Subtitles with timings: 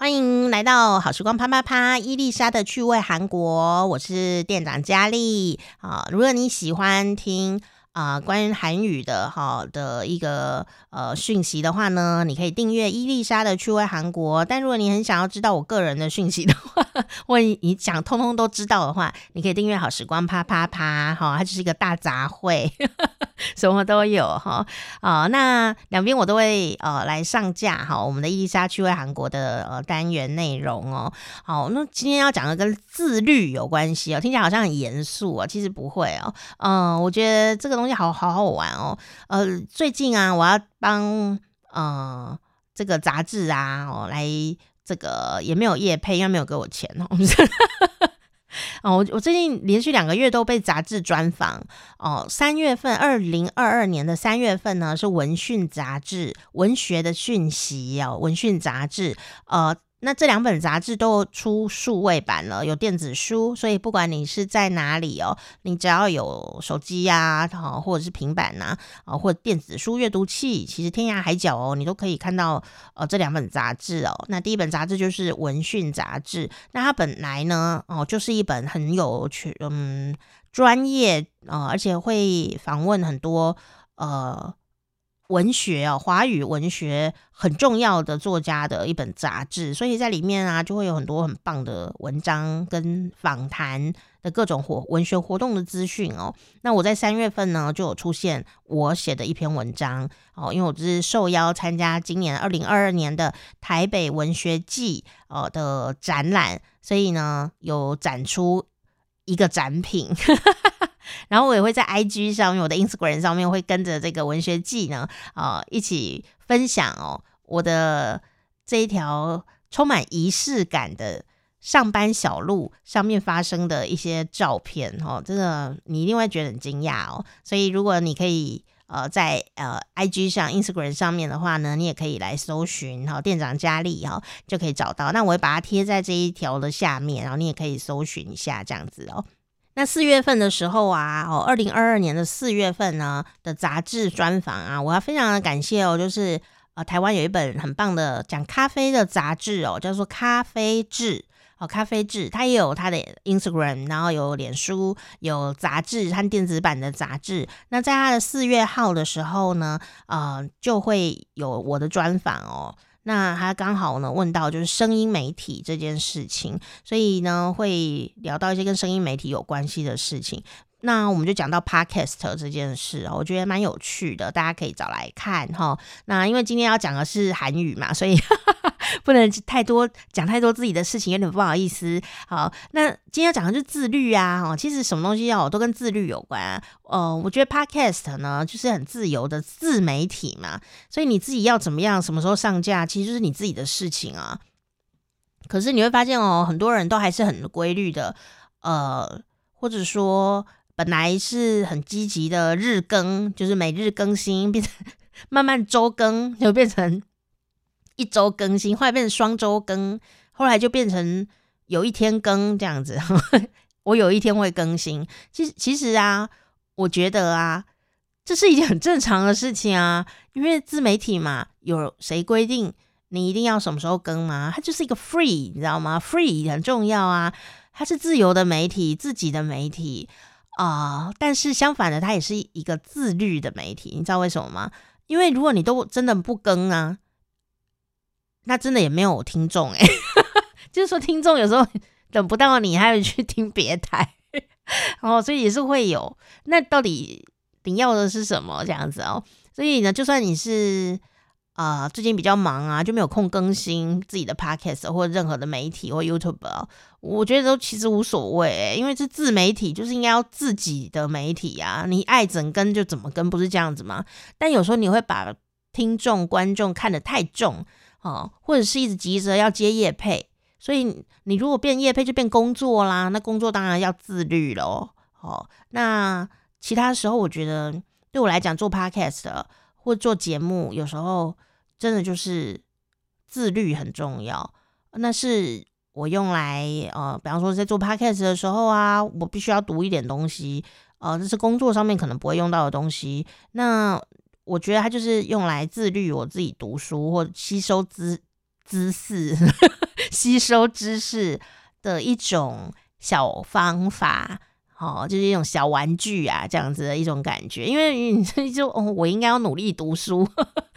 [0.00, 6.08] 欢迎来到好时光啪啪啪，伊丽莎的趣味韩国，我是店长佳丽啊。
[6.10, 7.60] 如果你喜欢听
[8.00, 14.42] 啊、关于韩语的哈的一个呃讯息的话呢，你可以订阅伊丽莎的趣味韩国。
[14.42, 16.82] 但如果你很想要知道我个人的讯息的话，
[17.26, 22.70] 或你想通通都知道的话，你可以订阅好时光啪啪啪哈，它就是一个大杂烩。
[23.56, 24.66] 什么都有哈
[25.00, 31.10] 啊、那两边我都会呃来上架哈，我们的伊丽莎趣味韩国的呃单元内容哦。
[31.42, 36.32] 好，那今天要讲的跟自律有关系哦，听起来好像很严肃啊，其实不会哦。
[36.58, 38.98] 嗯、我觉得这个东西好好好玩哦。
[39.28, 41.38] 呃，最近啊，我要帮
[41.72, 42.38] 呃
[42.74, 44.26] 这个杂志啊哦来
[44.84, 47.06] 这个也没有业配，因为没有给我钱哦。
[48.82, 51.62] 哦，我我最近连续两个月都被杂志专访
[51.98, 52.26] 哦。
[52.28, 59.76] 三月份，二零二二年的三月份呢，是文讯杂志，文学的讯息哦，文讯杂志，呃。
[60.00, 72.62] 那这两本杂志都出数位版了，有电子书，所以不管你是在哪里哦，你只要有手机呀，好或者是平板呐，啊或者电子书阅读器，其实天涯海角哦，你都可以看到
[72.94, 74.24] 呃这两本杂志哦。
[74.28, 80.16] 那第一本杂志就是文讯杂志，那它本来呢哦就是一本很有趣嗯
[80.50, 83.56] 专业啊、而且会访问很多
[83.96, 84.54] 呃。
[85.30, 93.92] 文学哦，华语文学很重要的作家的一本杂志，所以在里面啊，就会有很多很棒的文章跟访谈
[94.22, 96.34] 的各种活文学活动的资讯哦。
[96.62, 108.66] 那我在三月份呢，就有出现我写的一篇文章哦，因为我是受邀参加今年二零二二年的台北文学季呃的展览，所以呢有展出
[109.24, 110.10] 一个展品。
[111.28, 118.22] 然后我也会在 IG 上面，我的 Instagram 上面会跟着这个文学季呢，啊、一起分享哦，我的
[118.64, 121.24] 这一条充满仪式感的
[121.60, 127.24] 上班小路上面发生的一些照片哦，这个你一定会觉得很惊讶哦。
[127.44, 135.12] 所以如果你可以呃在呃 IG 上 Instagram 上面的话呢，你也可以来搜寻哈、哦、店长佳丽哈、哦，就可以找到。
[135.12, 139.24] 那我会把它贴在这一条的下面，然后你也可以搜寻一下这样子哦。
[139.80, 146.38] 那四月份的时候啊，哦，二零二二年的四月份呢的杂志专访啊，我要非常的感谢哦，就是
[146.74, 151.14] 呃，台湾有一本很棒的讲咖啡的杂志哦，叫做《咖啡志》
[151.56, 157.48] 哦，《咖啡志》它也有它的 Instagram，然后有脸书，有杂志和电子版的杂志。
[157.70, 162.76] 那在它的四月号的时候呢，呃，就会有我的专访哦。
[163.04, 170.42] 那他刚好呢问到就是声音媒体这件事情，所以呢会聊到一些跟声音媒体有关系的事情。
[170.82, 175.78] 那我们就讲到 Podcast 这件事，我觉得蛮有趣的，大家可以找来看哈。
[176.06, 178.18] 那因为今天要讲的是韩语嘛，所以
[179.04, 182.00] 不能太多讲太多自己的事情，有点不好意思。
[182.26, 186.62] 好，那今天要讲的是自律啊，哈，其实什么东西哦都跟自律有关啊。
[186.84, 194.40] 呃，我觉得 Podcast 呢就是很自由的自媒体嘛，所以你自己要怎么样，什么时候上架，其实就是你自己的事情啊。
[195.46, 198.16] 可是你会发现哦，很多人都还是很规律的，
[198.62, 199.20] 呃，
[199.52, 200.46] 或者说。
[200.80, 204.72] 本来是很积极的日更，就是每日更新，变成
[205.28, 207.02] 慢慢周更，就变成
[207.96, 210.00] 一周更新，后来变成双周更，
[210.32, 211.28] 后来就变成
[211.66, 212.98] 有一天更这样子。
[213.84, 216.30] 我有一天会更新，其实其实啊，
[216.76, 217.66] 我觉得啊，
[218.24, 222.72] 这是一件很正常的事情啊，因为自媒体嘛，有谁规定
[223.10, 224.50] 你一定要什么时候更吗？
[224.54, 227.34] 它就是一个 free，你知道吗？free 很重要啊，
[227.74, 230.08] 它是自由的媒体，自己的媒体。
[230.58, 234.70] 啊、但是相反的，它也是一个自律的媒体，你知道为什么吗？
[235.06, 236.98] 因为如果你都真的不更啊，
[238.44, 239.78] 那真的也没有听众哎，
[240.70, 241.66] 就是说听众有时候
[242.10, 244.16] 等不到你，还要去听别台，
[245.00, 246.16] 哦，所以也是会有。
[246.44, 247.26] 那到底
[247.64, 249.24] 你要的是什么这样子哦？
[249.54, 251.00] 所以呢，就算你是。
[251.60, 256.38] 啊、最近比较忙啊，就没有空更新自己的 podcast 或者任何的媒体或 YouTube。
[257.00, 264.06] 我觉得都其实无所谓、因为是自媒体，就是应该要自己的媒体啊，你爱怎跟就怎么跟，不是这样子吗？
[264.38, 265.34] 但有时候你会把
[265.70, 267.66] 听众、观众看得太重
[268.00, 274.94] 哦，或者是一直急着要接业配，所以你如果变业配就变工作啦，那工作当然要自律咯。
[275.20, 276.26] 哦，那
[276.58, 279.44] 其他时候我觉得对我来讲做 podcast
[279.76, 281.36] 或做节目，有时候。
[281.80, 282.60] 真的就是
[283.26, 284.52] 自律很重要，
[284.92, 286.62] 那是我用来
[286.92, 290.62] 呃，比方说在做 podcast 的时候啊，我必须要读一点东西，
[290.98, 293.26] 呃，这是工作上面可能不会用到的东西。
[293.52, 293.98] 那
[294.44, 298.20] 我觉得它就是用来自律我自己读书或吸收知
[298.62, 299.34] 知识，
[300.12, 301.40] 吸收知识
[301.80, 304.38] 的一种小方法。
[304.80, 307.66] 哦，就是一种小玩具啊，这样子的一种感觉。
[307.66, 310.26] 因为你 就哦，我应该要努力读书，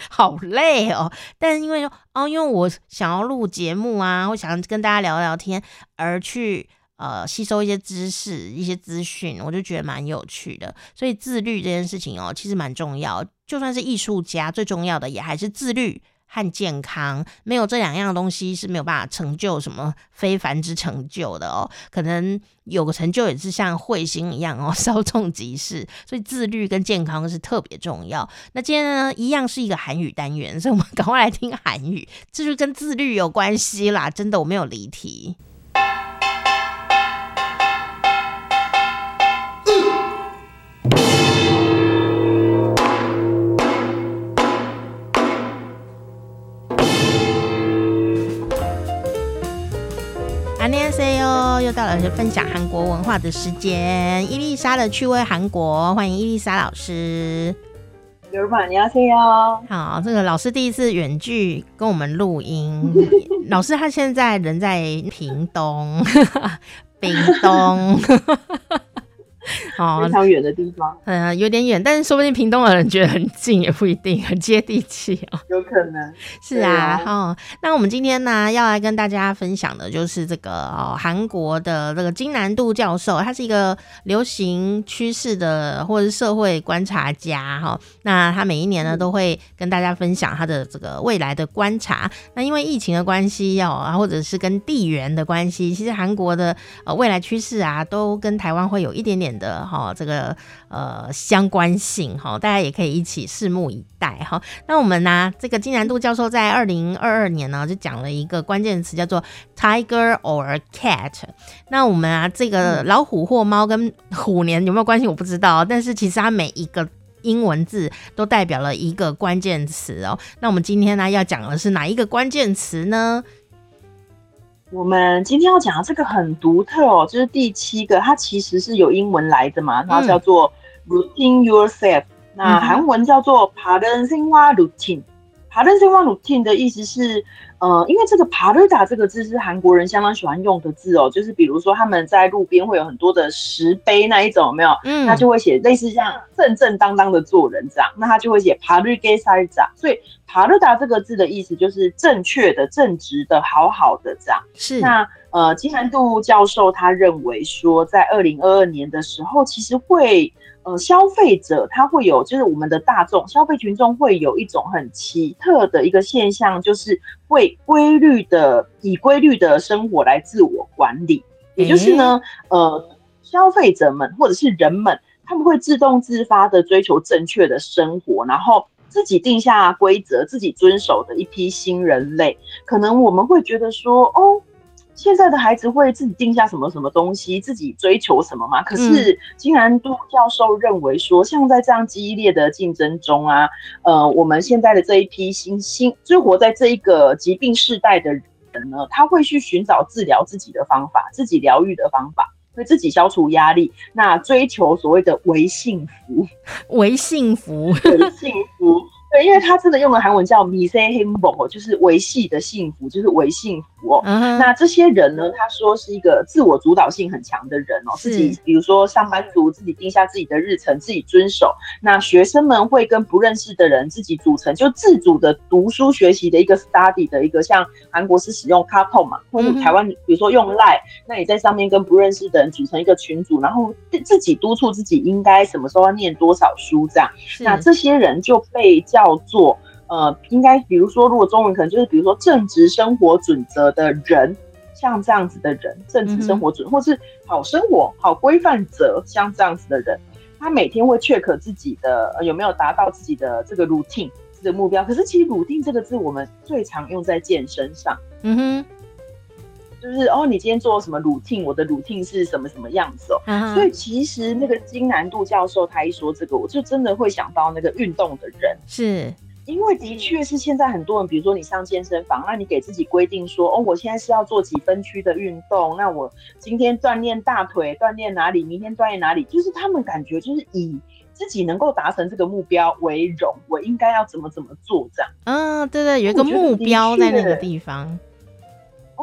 [0.09, 1.11] 好累哦。
[1.37, 5.61] 但因为哦，因为我想要录节目啊，我想跟大家聊聊天，
[5.95, 10.73] 而去呃吸收一些知识、一些资讯，我就觉得蛮有趣的。
[10.95, 13.25] 所以自律这件事情哦，其实蛮重要。
[13.45, 16.01] 就算是艺术家，最重要的也还是自律。
[16.33, 21.69] 和健康，没有这两样东西是没有办法成就什么非凡之成就的哦。
[21.91, 25.87] 可能有个成就也是像彗星一样哦， 稍纵即逝。
[26.09, 28.27] 所以自律跟健康是特别重要。
[28.53, 34.09] 那今天呢，一样是一个韩语单元，所以我们 赶快来听韩语，这就跟自律有关系啦。
[34.09, 35.35] 真的，我没有离题。
[51.63, 54.29] 又到了分享韩国文化的时间。
[54.29, 57.55] 伊丽莎的趣味韩国，欢迎伊丽莎老师。
[58.31, 59.61] 刘老板，你哦。
[59.69, 62.93] 好，这个老师第一次远距跟我们录音。
[63.47, 66.03] 老师他现在人在屏东，
[66.99, 67.97] 屏东。
[69.83, 75.39] 哦，非常远的地方，嗯，有点远，但是说不定屏东的人觉得很近，也不一定，很接地气哦。
[75.49, 87.79] 有可能是啊，哦、啊，那我们今天呢，要来跟大家分享的就是这个哦，韩国的这个金南度教授，他是一个流行趋势的或者是社会观察家哈、哦。
[88.03, 92.09] 那他每一年呢，都会跟大家分享他的这个未来的观察。
[92.35, 96.55] 那因为疫情的关系哦，或者是跟地缘的关系，其实韩国的
[96.85, 100.37] 呃未来趋势啊，都跟台湾会有一点点的哈，这个
[100.69, 104.39] 呃相关性哈，大家也可以一起拭目以待哈。
[104.67, 109.23] 那我们呢，这个金南度教授在二零二二年呢，就讲了一个关键词，叫做
[109.57, 111.13] Tiger or Cat。
[111.69, 115.07] 那我们啊，这个老虎或猫跟虎年有没有关系？
[115.07, 116.87] 我不知道，但是其实它每一个
[117.23, 120.19] 英文字都代表了一个关键词哦。
[120.39, 123.23] 那我们今天呢，要讲的是哪一个关键词呢？
[124.73, 130.51] 我们今天要讲的这个很独特哦，就是第七个，它其实是有英文来的嘛，它叫做
[130.87, 132.03] routine yourself，、
[132.33, 135.03] 那韩文叫做 p a r e n t i n g routine。
[135.51, 137.23] p a r e n t i n g routine 的意思是，
[137.63, 144.71] 呃，因为这个 “parada” 这个字是韩国人相当喜欢用的字哦，就是比如说他们在路边会有很多的石碑那一种，有没有？
[144.83, 149.17] 嗯，他就会写类似像正正当当的做人这样，那他就会写 p a r u
[149.47, 149.97] 长 s 所以
[150.29, 154.41] “parada” 这个字的意思就是正确的、正直的、好好的这样。
[154.55, 155.07] 是那。
[155.33, 160.31] 呃，金南度教授他认为说，在二零二二年的时候，其实会。
[160.65, 166.97] 呃，消费者他会有，就是我们的大众消费群众会有一种很奇特的一个现象，就是
[167.27, 171.21] 会规律的以规律的生活来自我管理。
[171.55, 182.37] 也就是呢，呃，消费者们或者是人们，他们会自动自发的追求正确的生活，然后自己定下规则，自己遵守的一批新人类。
[182.63, 184.41] 可能我们会觉得说，哦。
[184.95, 188.61] 现在的孩子会自己定下什么什么东西，自己追求什么吗？
[188.61, 193.49] 可是金南度教授认为说，像在这样激烈的竞争中啊，
[193.81, 206.27] 呃，我们现在的这一批新新就活在这一个疾病世代的人呢，他会去寻找治疗自己的方法，自己疗愈的方法，会自己消除压力，那追求所谓的唯幸福，
[206.69, 208.79] 唯幸福，微幸福。
[209.13, 214.01] 对，因为他真的用的韩文叫 “misaehembo”，就是维系的幸福，就是维幸福哦。
[214.03, 214.39] Uh.
[214.39, 221.53] 那这些人呢，他说是一个自我主导性很强的人哦，自己比如说上班族自己定下自己的日程，自己遵守。
[221.79, 233.71] 那学生们会跟不认识的人自己组成，就自主的读书学习的一个 study 的一个，像韩国是使用 Kakao 嘛，或者台湾比如说用 Line，那你在上面跟不认识的人组成一个群组，然后
[234.03, 237.07] 自己督促自己应该什么时候要念多少书这样。
[237.41, 239.02] 那这些人就被叫。
[239.03, 239.57] 叫做
[239.87, 244.35] 呃，应该比如说，如果中文可能就是比如说正直生活准则的人，
[244.73, 249.99] 像这样子的人，正直生活准，或是好生活好规范者，像这样子的人，
[250.39, 254.83] 他每天会 check 自己的、呃、有没有达到自己的这个 routine 这个目标。
[254.85, 257.95] 可是其实 routine 这个字，我们最常用在健身上。
[258.21, 258.65] 嗯哼。
[259.83, 261.43] 就是哦，你今天做什么 routine？
[261.43, 263.53] 我的 routine 是什么什么样子哦？Uh.
[263.53, 269.13] 所以其实那个金南度教授他一说这个，我就真的会想到那个运动的人，是
[269.43, 276.09] 因为的确是现在很多人，比如说你上健身房，那你给自己规定说，哦，我现在是要做几分区的运动，那我
[276.39, 280.79] 今天锻炼大腿，锻炼哪里，明天锻炼哪里，就是他们感觉就是以
[281.11, 285.11] 自己能够达成这个目标为荣，我应该要怎么怎么做这样。
[285.25, 287.99] 嗯，对对，有一个目标在那个地方。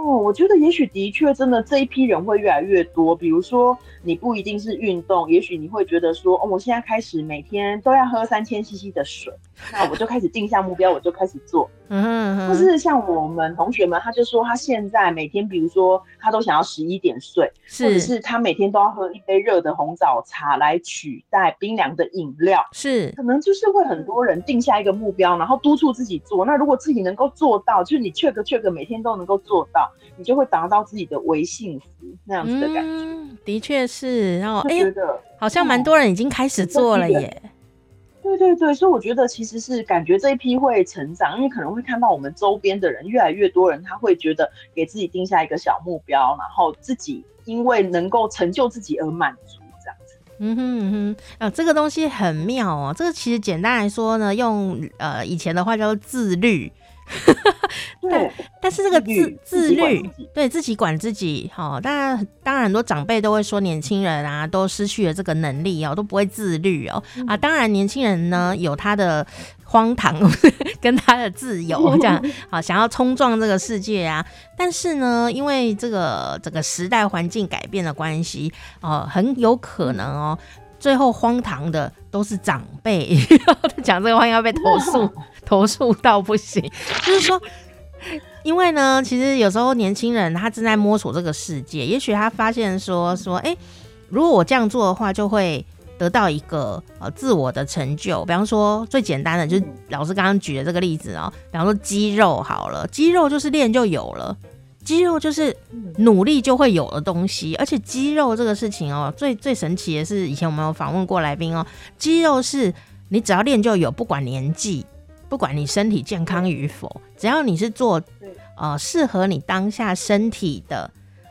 [0.00, 3.14] 哦，我觉得也许的确真的这一批人会越来越多。
[3.14, 9.30] 比如说，你不一定是运动，也许你会觉得说，哦，我现在开始每天都要喝三千 CC 的水，
[9.73, 11.71] 那我就开始定下目标，我就开始做。
[11.88, 12.49] 嗯哼哼。
[12.49, 22.64] 或是像我们同学们，他就说他现在每天，比如说他都想要十一点睡，是或者是他每天都要喝一杯热的红枣茶来取代冰凉的饮料。
[22.73, 26.45] 是，可能就是会很多人定下一个目标，然后督促自己做。
[26.45, 29.90] 那如果自己能够做到，就是你 check check 每天都能够做到。
[30.17, 31.87] 你就会达到自己的微幸福
[32.26, 34.38] 那样子的感觉，嗯、的确是。
[34.38, 34.81] 然后哎，
[35.38, 37.43] 好像蛮多人已经开始做了耶。
[38.23, 50.17] 对对对，所以我觉得其实是感觉这一批会成长，因为可能会看到我们周边的人越来越多人，他会觉得给自己定下一个小目标，然后自己因为能够成就自己而满足这样子。
[50.39, 50.93] 嗯哼嗯
[51.39, 52.95] 哼，啊，这个东西很妙哦。
[52.97, 56.71] 这个其实简单来说呢，用呃以前的话叫做自律。
[58.00, 69.26] 对，但是这个自自律，对自己管自己，哈，当然，当然很多长辈都会说，年轻人啊，都失去了这个能力哦，都不会自律哦，啊，当然，年轻人呢有他的
[69.64, 70.17] 荒唐
[70.81, 74.25] 跟他的自由，这样 啊，想要冲撞这个世界啊，
[74.57, 80.38] 但是呢，因为这个这个时代环境改变的关系，哦，很有可能哦。
[80.80, 83.14] 最后荒唐的都是长辈，
[83.84, 85.10] 讲这个话应该被投诉，
[85.44, 86.60] 投诉到不行。
[87.04, 87.40] 就是说，
[88.42, 93.58] 因为呢，其实有时候年轻人他正在摸索这个世界，也许他发现说说，哎、欸，
[94.08, 95.64] 如果我这样做的话，就会
[95.99, 98.25] 得到一个呃自我的成就。
[98.25, 104.34] 比方说，最简单的就是老师刚刚举的这个例子哦，比方说肌肉好了，肌肉就是练就有了。
[104.90, 105.56] 肌肉就是
[105.99, 111.64] 努力就会有的东西，而且肌肉这个事情哦，最最神奇的是，以前我们有访问过来宾哦，
[111.97, 112.75] 肌肉是
[113.09, 114.85] 你只要练就有，不管年纪，
[115.28, 118.02] 不管你身体健康与否，只要你是做
[118.56, 120.90] 呃适合你当下身体的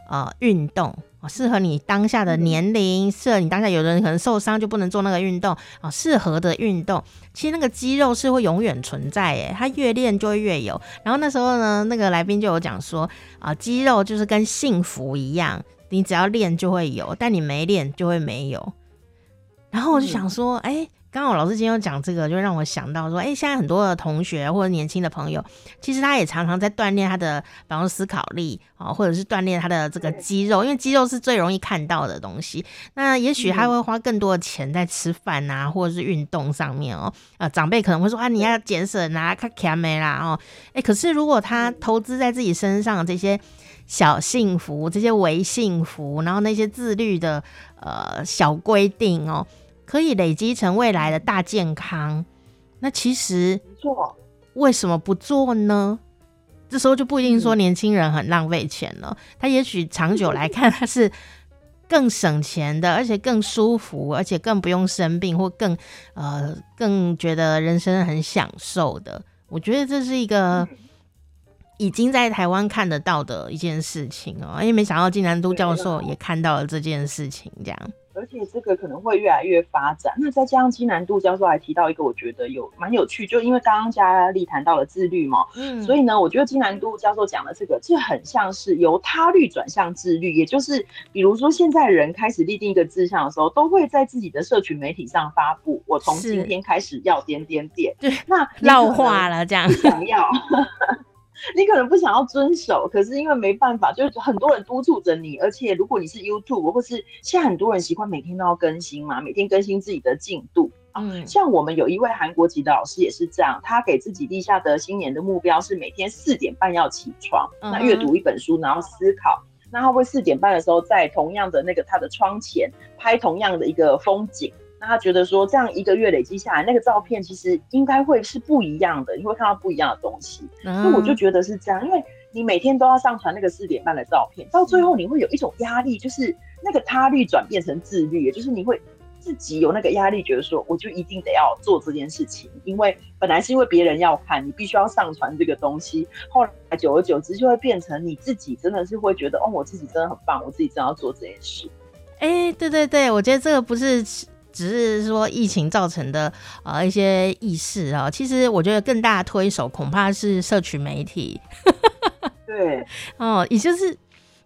[0.09, 0.97] 呃运动。
[1.27, 5.91] 适合你当下的年龄，适合你当下，有的人可能受伤就不能做那个运动啊。
[5.91, 10.79] 适合的运动，其实那个肌肉是会永远存在，诶，它越练就会越有。
[11.03, 13.09] 然后那时候呢，那个来宾就有讲说
[13.39, 18.73] 啊，肌肉就是跟幸福一样，你只要练就会有，但你没练就会没有。
[19.71, 20.89] 然后我就想说，哎、欸。
[21.11, 25.43] 刚好老师今天有讲这个，就让我想到说，哎，现在很多的同学或者年轻的朋友，
[25.81, 32.63] 其实他也常常在锻炼他的，比方说思考力啊，或者是锻炼他的这个肌肉，因为肌肉是最容易看到的东西。
[32.93, 37.11] 那也许他会花更多的钱在吃饭啊，或者是运动上面哦。
[37.39, 40.39] 啊，长辈可能会说啊，你要减省啊，看卡没啦哦。
[40.73, 43.39] 哎，可是如果他投资在自己身上这些
[43.87, 47.43] 小幸福、这些微幸福，然后那些自律的
[47.79, 49.47] 呃小规定哦。
[49.89, 52.23] 可以累积成未来的大健康，
[52.79, 54.15] 那其实做
[54.53, 55.97] 为什么不做呢？
[56.69, 61.11] 这时候就不一定说年轻人很浪费钱了，他也许长久来看他是
[61.87, 65.75] 更省钱的，而且更舒服，而且更不用生病，或更
[66.13, 69.19] 呃更觉得人生很享受的。
[69.47, 70.67] 我觉得这是一个
[71.79, 77.91] 已经在台湾看得到的一件事情哦，因为没想到竟然都教授也看到了这件事情，这样。
[78.19, 80.13] 而且这个可能会越来越发展。
[80.17, 100.23] 那再加上金南度教授还提到一个，我觉得有蛮有趣，就因为刚刚佳丽谈到了自律嘛，嗯，所以呢，我觉得金南度教授讲的这个，这很像是由他律转向自律，也就是比如说现在人开始立定一个志向的时候，都会在自己的社群媒体上发布，我从今天开始要点点点，对，那 绕化了这样，想要。
[101.55, 105.37] 你可能不想要遵守，可是因为没办法，就是很多人督促着你。
[105.37, 110.69] 而且如果你是 YouTube，或是现在很多人习惯每天都要更新嘛，每天更新自己的进度。
[110.95, 119.41] 嗯，像我们有一位韩国籍的老师也是这样，他给自己立下的新年的目标是每天四点半要起床，嗯、那阅读一本书，然后思考。
[119.71, 124.51] 那他会四点半的时候在同样的那个他的窗前拍同样的一个风景。
[124.79, 130.47] 那他觉得说，这样一个月累积下来，那个照片其实应该会是不一样的，你会看到不一样的东西。
[130.63, 136.33] 嗯、所以我就觉得是这样，因为你每天都要上传那个四点半的照片，到最后你会有一种压力，就是
[136.63, 138.81] 那个他律转变成自律，也就是你会
[139.19, 151.67] 自己有那个压力，觉得说我就一定得要做这件事情，因为本来是因为别人要看，你必须要上传这个东西，后来久而久之就会变成你自己真的是会觉得，哦，我自己真的很棒，我自己真的要做这件事。
[152.19, 154.05] 哎、欸，对对对，我觉得这个不是。
[154.51, 156.31] 只是说疫情造成的
[156.63, 161.39] 呃一些意识啊，其实我觉得更大的推手恐怕是社群媒体。
[162.45, 162.85] 对，
[163.17, 163.95] 哦，也就是，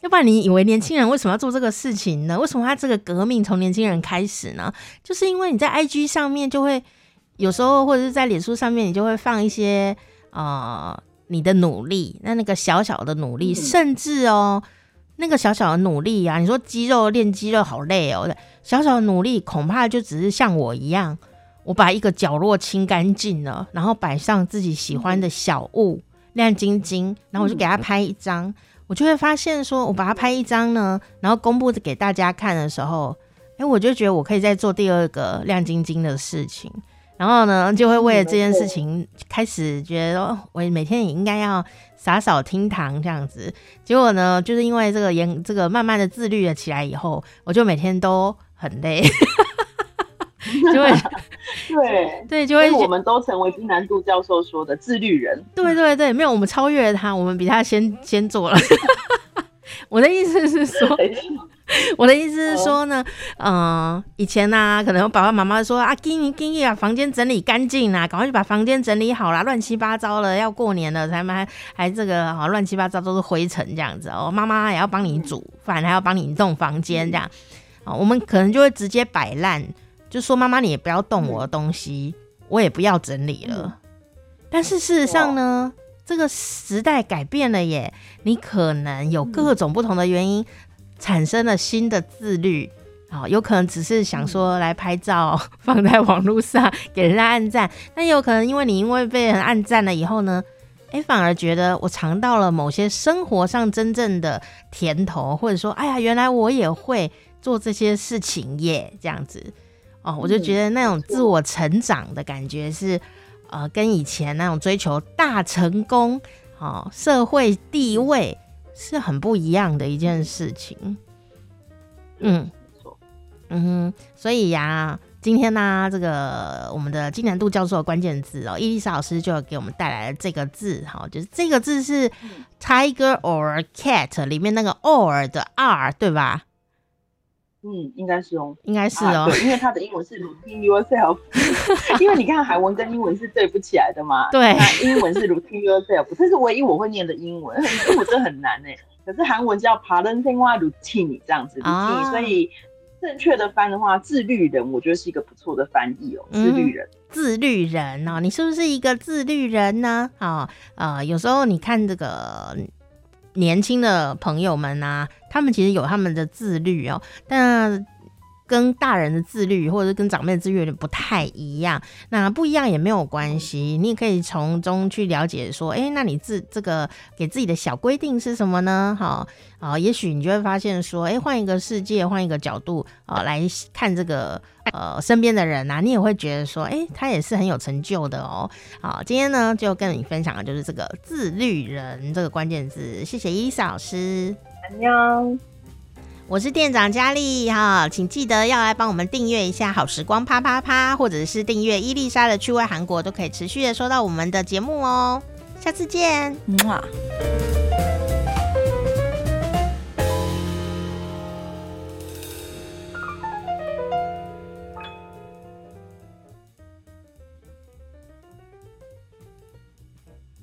[0.01, 2.37] 要不然你以为年轻人为什么要做这个事情呢？
[2.39, 4.71] 为什么他这个革命从年轻人开始呢？
[5.03, 6.83] 就是因为你在 IG 上面就会
[7.37, 9.95] 有时候或者是在脸书上面，你就会放一些
[10.31, 14.61] 呃你的努力，那那个小小的努力，甚至哦，
[15.23, 18.29] 那个小小的努力啊，你说肌肉练肌肉好累哦，
[18.61, 21.17] 小小的努力恐怕就只是像我一样，
[21.63, 26.01] 我把一个角落清干净了，然后摆上自己喜欢的小物，
[26.33, 28.53] 亮晶晶，然后我就给他拍一张，
[28.87, 33.15] 我就会发现说，我把它拍一张呢，然后公布给大家看的时候，
[33.57, 36.69] 哎，我就觉得我可以再做第二个亮晶晶的事情。
[37.15, 41.63] 然后呢，就会为了这件事情开始觉得，我每天也应该要
[41.95, 43.53] 洒扫厅堂这样子。
[43.85, 49.01] 结果呢，就是因为这个严，这个慢慢的自律了起来以后，我就每天都很累，
[50.73, 50.91] 就会
[51.67, 55.41] 对 对，就会我们都成为金南度教授说的自律人。
[55.55, 58.57] 对对对，没有，我们超越了他，我们比他先先做了。
[59.87, 60.97] 我的意思是说。
[61.97, 63.03] 我的意思是说呢，
[63.37, 77.29] 嗯、呃，以前呢、啊，可能爸爸妈妈说啊，给你给你把房间整理干净啦，赶快去把房间整理好啦，乱七八糟了，要过年了，才还还这个好乱七八糟都是灰尘这样子哦，妈妈也要帮你煮饭，还要帮你弄房间这样，
[77.83, 79.63] 啊，我们可能就会直接摆烂，
[80.09, 82.13] 就说妈妈你也不要动我的东西，
[82.49, 83.77] 我也不要整理了。
[84.49, 85.73] 但是事实上呢，
[86.05, 87.91] 这个时代改变了耶，
[88.23, 90.45] 你可能有各种不同的原因。
[91.03, 92.71] 产生了新的自律，
[93.11, 100.41] 哦，有可能只是想说来拍照 放在网络上给人家按赞，但有可能因为你因为被人按赞了以后呢，
[100.91, 104.41] 哎、欸，反而觉得我尝到了某些生活上真正的
[104.71, 109.43] 甜头，或者说，哎呀，原来我也会做这些事情耶，这样子，
[110.03, 112.97] 哦，我就觉得那种自我成长的感觉是，
[113.49, 116.21] 呃，跟以前那种追求大成功，
[116.59, 118.37] 哦，社会地位。
[118.75, 120.97] 是很不一样的一件事情，
[122.19, 122.49] 嗯，
[123.49, 132.09] 嗯哼，所以呀、啊，今天呢、啊，这个我们的金南度教授的关键字哦，伊丽莎老师就给我们带来了这个字，哈，就是这个字是
[132.59, 136.43] tiger or cat 里面那个 or 的 r，对吧？
[137.65, 141.17] 嗯，应该是哦，应该是哦，因为它的英文是 routine yourself，
[142.01, 147.57] 因为你看韩文跟英文是对不起来的嘛，对，英文是 routine yourself，这是唯一我会念的英文，
[147.89, 152.49] 英文这很难哎，可是韩文叫 parenting w a routine 这样子 routine，所以
[153.01, 160.09] 正确的翻的话，自律人我觉得是一个不错的翻译哦，自律人，自律人哦，你是不是一个自律人呢？
[160.19, 162.57] 啊啊，有时候你看这个。
[163.33, 167.85] 年轻的朋友们呐、啊，他们其实有他们的自律哦，但
[168.45, 171.81] 跟大人的自律或者是跟长辈的自律有点不太一样。
[172.09, 178.95] 那不一样也没有关系，你也可以从中去了解说，哎、那你自这个给自己的小规定是什么呢？
[178.99, 179.27] 哈
[179.59, 183.41] 啊，也许你就会发现说，哎、换一个世界，换一个角度啊来
[183.73, 184.41] 看这个。
[184.71, 188.49] 呃，身边的人呐、啊，你也会觉得说，哎、欸，他也是很有成就的哦。
[188.81, 193.03] 好，今天呢，就跟你分享的就是这个自律人这个关键字。
[193.03, 194.35] 谢谢伊丽莎老师。
[194.69, 195.37] 安妞，
[196.27, 205.21] 我是店长佳丽哈，请记得要来帮我们订阅一下好时光啪啪啪，或者是订阅伊丽莎的趣味韩国，都可以持续的收到我们的节目哦。
[205.59, 206.83] 下次见，木马。